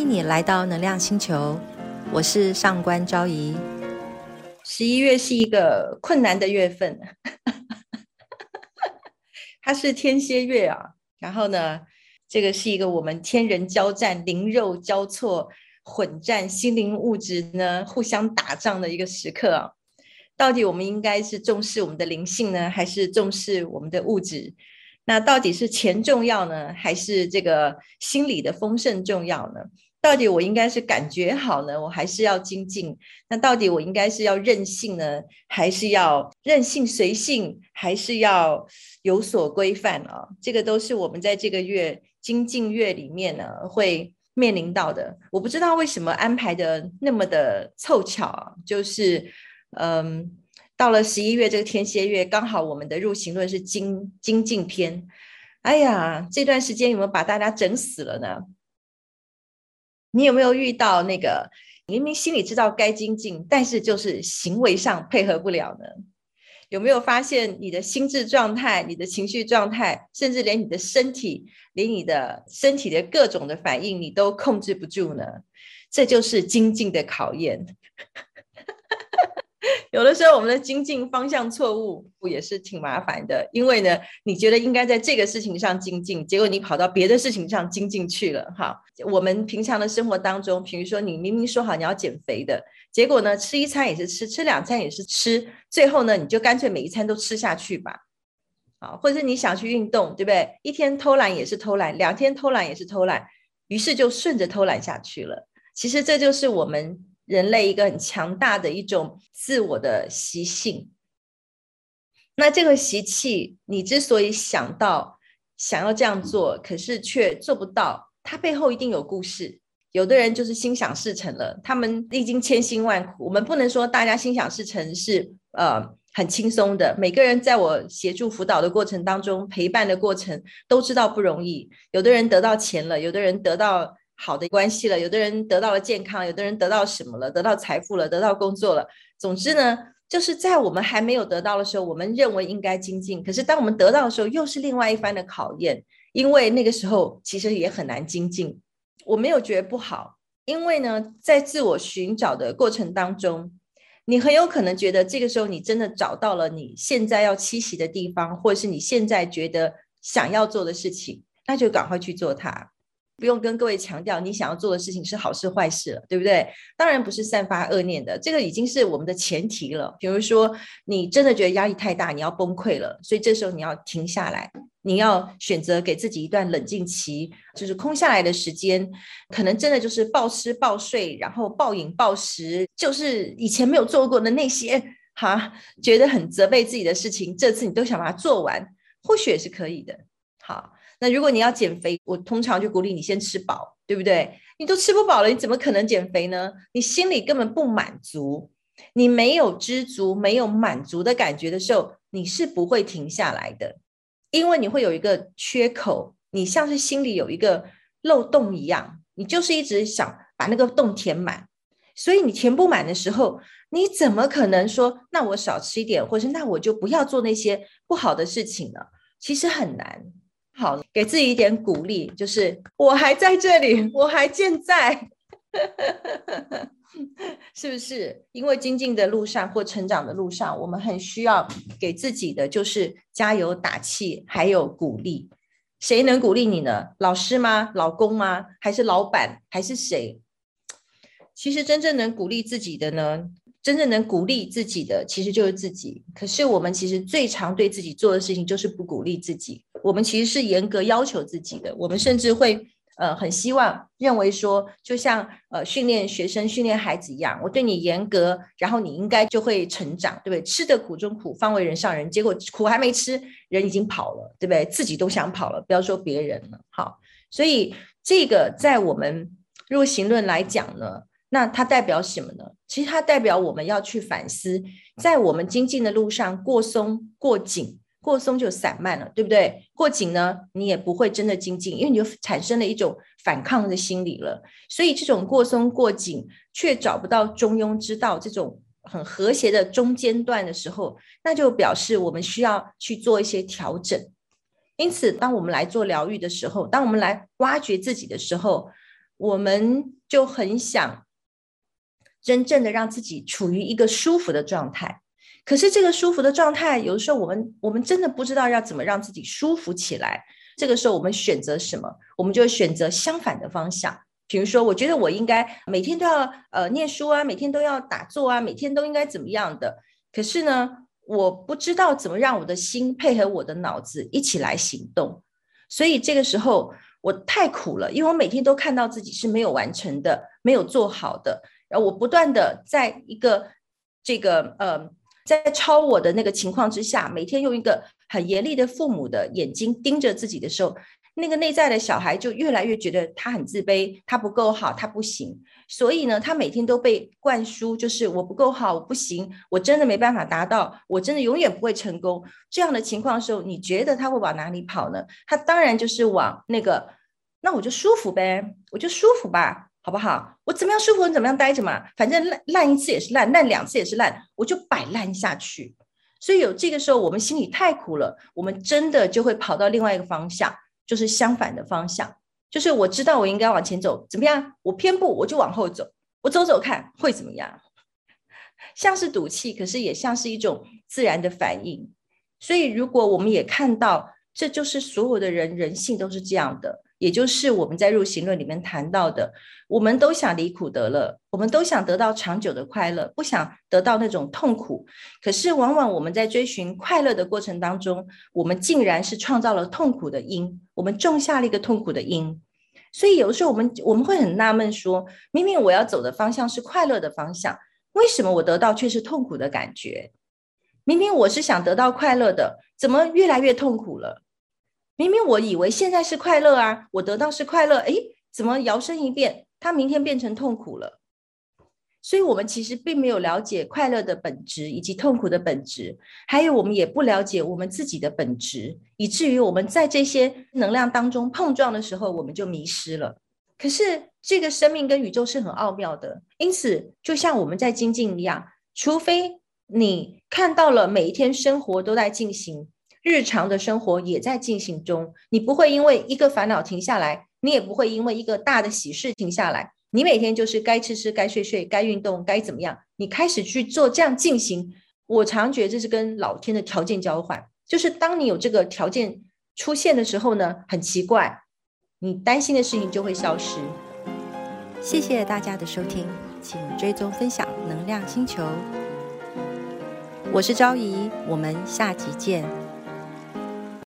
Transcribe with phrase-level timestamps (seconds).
[0.00, 1.60] 欢迎你来到能量星球，
[2.10, 3.54] 我是上官昭仪。
[4.64, 6.98] 十一月是一个困难的月份，
[9.60, 10.94] 它是天蝎月啊。
[11.18, 11.82] 然后呢，
[12.26, 15.50] 这个是一个我们天人交战、灵肉交错、
[15.84, 19.72] 混战、心灵物质呢互相打仗的一个时刻啊。
[20.34, 24.54] 到底我们应该是重视我们的灵性呢，还是重视我们的物质？
[25.04, 29.60] 那到底是钱重要呢，还是这个心理的丰盛重要呢？
[30.00, 32.96] 到底我应该是感觉好呢，我还是要精进？
[33.28, 38.66] 那到底我应该是要任性呢，还是要任性随性，还是要
[39.02, 40.28] 有所规范啊？
[40.40, 45.18] 这个都是我们在这个月精进月里面呢会面临到的。
[45.30, 49.32] 我不知道为什么安排的那么的凑巧啊，就是
[49.78, 50.36] 嗯。
[50.76, 55.06] 到了十一月这个天蝎月，刚好我们的入行论是精精进篇。
[55.60, 58.38] 哎呀，这段时间有没有把大家整死了呢？
[60.12, 61.50] 你有没有遇到那个
[61.86, 65.86] 明明心里知道该精进，但是就是行为上配合不了呢？
[66.68, 75.24] 有没有发现你的心智状态、你的情绪状态，甚至连你的身体、连你的身体的各种的反应，你都控制不住呢？
[75.90, 77.66] 这就是精进的考验。
[79.92, 83.48] 有的时候，我们的精进方向错误，也是挺麻烦的。
[83.52, 88.52] 因为呢，你觉得应该在这个事情上精进，结果你跑到别的事情上精进去了。
[88.56, 92.62] 哈，我们平常的生活当中，比如说你明明说好你要减肥的，
[92.92, 98.06] 结果呢，吃一餐也是吃，吃两餐也是吃，最后呢，你就干脆每一餐都吃下去吧。
[98.80, 100.58] 好，或者是你想去运动，对不对？
[100.62, 103.26] 一天偷懒也是偷懒，两天偷懒也是偷懒，
[103.68, 105.48] 于是就顺着偷懒下去了。
[105.74, 107.04] 其实这就是我们。
[107.30, 110.90] 人类一个很强大的一种自我的习性，
[112.34, 115.16] 那这个习气，你之所以想到
[115.56, 119.60] 想要这样做，可是却做不到，它背后一定有故事。
[119.92, 123.26] 有的人就是心想事成了，他们历经千辛万苦。
[123.26, 125.80] 我们不能说大家心想事成是呃
[126.12, 126.96] 很轻松的。
[126.98, 131.70] 每个人在我协助辅导的过程当中，陪伴的过程都知道不容易。
[131.92, 133.96] 有的人得到钱了，有的人得到。
[134.22, 137.30] 好的关系了，有的人得到了健康，有的人得到什么了？
[137.30, 138.86] 得到财富了，得到工作了。
[139.18, 145.82] 总之呢，就是在我们还没有得到的时候，我们认为应该精进；可是当我们得到的时候，又是另外一番的考验，
[146.12, 148.60] 因为那个时候其实也很难精进。
[149.06, 153.50] 我没有觉得不好，因为呢，在自我寻找的过程当中，
[154.04, 162.70] 你很有可能觉得这个时候你真的找到了你现在要栖息的地方，或者是你现在觉得想要做的事情，那就赶快去做它。
[163.20, 166.48] 不用跟各位强调你想要做的事情是好事坏事了，对不对？
[166.76, 169.94] 当然不是散发恶念的，这个已经是我们的前提了。
[170.00, 170.50] 比如说，
[170.86, 174.50] 你真的觉得压力太大，你要崩溃了，所以这时候你要停下来，
[174.82, 178.90] 你要选择给自己一段冷静期，就是空下来的时间，
[179.28, 184.82] 可能真的就是暴吃暴睡，然后暴饮暴食，就是以前没有做过的那些
[185.14, 185.52] 哈，
[185.82, 188.66] 觉得很责备自己的事情，这次你都想把它做完，
[189.02, 189.98] 或许也是可以的。
[190.40, 190.72] 好。
[191.00, 194.38] 那如果你要减肥，我通常就鼓励你先吃饱，对不对？
[194.58, 196.52] 你都吃不饱了，你怎么可能减肥呢？
[196.74, 198.50] 你心里根本不满足，
[198.92, 203.78] 你没有知足、没有满足的感觉的时候，你是不会停下来的，
[204.30, 207.64] 因为你会有一个缺口，你像是心里有一个
[208.02, 211.48] 漏洞一样，你就是一直想把那个洞填满，
[211.94, 213.40] 所以你填不满的时候，
[213.70, 218.80] 你怎么可能说那我少吃一点，或是那我就不要做那些不好的事情呢？
[219.18, 220.04] 其实很难。
[220.60, 225.08] 好，给自己一点鼓励，就是我还在这里，我还健在，
[227.56, 228.26] 是不是？
[228.32, 231.48] 因为精进的路上或成长的路上，我们很需要
[231.80, 235.30] 给自己的就是加油打气，还有鼓励。
[235.78, 236.88] 谁能鼓励你呢？
[236.98, 237.70] 老师吗？
[237.74, 238.44] 老公吗？
[238.60, 239.40] 还是老板？
[239.48, 240.20] 还是谁？
[241.34, 243.30] 其实真正能鼓励自己的呢？
[243.62, 246.04] 真正能鼓励自己的，其实就是自己。
[246.14, 249.64] 可是我们其实最常对自己做的事情，就是不鼓励自己。
[249.82, 251.74] 我们其实是严格要求自己的。
[251.76, 252.66] 我们甚至会，
[252.96, 260.42] 呃，很希望认为说，就像呃训练学生、训练孩子一样，我对你严格，然后你应该就会成长，对不对？
[260.42, 262.10] 吃得苦中苦，方为人上人。
[262.10, 264.64] 结果苦还没吃，人已经跑了，对不对？
[264.66, 266.60] 自己都想跑了，不要说别人了。
[266.70, 266.98] 好，
[267.30, 269.30] 所以这个在我们
[269.68, 271.02] 入行论来讲呢。
[271.32, 272.44] 那它代表什么呢？
[272.66, 274.60] 其实它代表我们要去反思，
[275.00, 279.62] 在我们精进的路上过松过紧，过松就散漫了，对不对？
[279.74, 284.42] 过紧呢，你也不会真的精进，因为你就产生了一种反抗的心理了。
[284.68, 294.00] 所以这种过松过紧却找不到中庸之道，这种很和谐的中间段的时候，那就表示我们需要去做一些调整。
[294.76, 298.70] 因此，当我们来做疗愈的时候，当我们来挖掘自己的时候，
[299.18, 301.04] 我们就很想
[302.22, 305.02] 真正的让自己处于一个舒服的状态。
[305.50, 310.24] 可是这个舒服的状态，有的时候我们我们真的不知道要怎么让自己舒服起来。
[310.56, 311.92] 这个时候我们选择什么？
[312.16, 313.98] 我们就选择相反的方向。
[314.28, 319.76] 比如说，我觉得我应该每天都要呃念书啊，每天都要打坐啊，每天都应该怎么样的？
[320.12, 320.70] 可是呢，
[321.04, 325.20] 我不知道怎么让我的心配合我的脑子一起来行动。
[325.68, 331.42] 所以这个时候我太苦了，因为我每天都看到自己是没有完成的，没有做好的。
[331.68, 333.48] 然后我不断的在一个
[334.04, 334.88] 这个呃。
[335.30, 340.76] 在超我的那个情况之下，每天用一个很严厉的父母的眼睛盯着自己的时候，
[341.14, 345.40] 那个内在的小孩就越来越觉得他很自卑，他不够好，他不行。
[345.68, 352.24] 所以呢，他每天都被灌输，就是我不够好，我不行，我真的没办法达到，我真的永远不会成功。
[352.50, 355.04] 这样的情况的时候，你觉得他会往哪里跑呢？
[355.28, 356.88] 他当然就是往那个，
[357.42, 359.69] 那我就舒服呗，我就舒服吧。
[359.82, 360.36] 好不好？
[360.44, 361.82] 我怎么样舒服，你怎么样待着嘛。
[361.96, 365.74] 反正烂烂一次也是烂，烂两次也是烂，我就摆烂下去。
[366.20, 370.54] 所以有这个时候，我们心里太苦了，我们真的就会跑到另外一个方向，
[370.86, 372.14] 就是相反的方向。
[372.50, 374.52] 就是我知道我应该往前走，怎么样？
[374.62, 375.90] 我偏不，我就往后走，
[376.22, 377.60] 我走走看会怎么样？
[378.74, 381.90] 像是赌气，可是也像是一种自然的反应。
[382.38, 386.82] 所以如果我们也看到，这就是所有的人人性都是这样的。
[387.00, 389.32] 也就是我们在入行论里面谈到的，
[389.68, 394.84] 我们都想离苦得乐，我们都想得到长久的快乐，不想得到那种痛苦。
[395.22, 402.38] 可是往往我们在追寻快乐的过程当中，我们竟然是创造了痛苦的因，我们种下了一个痛苦的因。
[402.92, 407.58] 所以有的时候我们我们会很纳闷，说明明我要走的方向是快乐的方向，
[407.92, 410.12] 为什么我得到却是痛苦的感觉？
[410.84, 414.22] 明明我是想得到快乐的，怎么越来越痛苦了？
[415.00, 417.94] 明明我以为现在是快乐啊，我得到是快乐，哎，
[418.30, 421.00] 怎么摇身一变，它明天变成痛苦了？
[422.02, 433.16] 所以，我们其实并没有了解快乐的本质以及痛苦的本质，还有我们也不了解我们自己的本质，以至于我们在这些能量当中碰撞的时候，我们就迷失了。
[433.56, 438.44] 可是，这个生命跟宇宙是很奥妙的，因此，就像我们在精进一样，
[438.74, 442.68] 除非你看到了每一天生活都在进行。
[443.02, 449.72] 日常的生活也在进行中，你不会因为一个烦恼停下来，你也不会因为一个大的喜事停下来。
[449.92, 454.72] 你每天就是该吃吃，该睡睡，该运动，该怎么样，你开始去做这样进行。
[455.06, 459.20] 我常觉得这是跟老天的条件交换，就是当你有这个条件
[459.56, 461.42] 出现的时候呢，很奇怪，
[461.98, 463.58] 你担心的事情就会消失。
[464.80, 466.06] 谢谢大家的收听，
[466.40, 468.46] 请追踪分享能量星球。
[470.32, 472.69] 我是昭仪，我们下集见。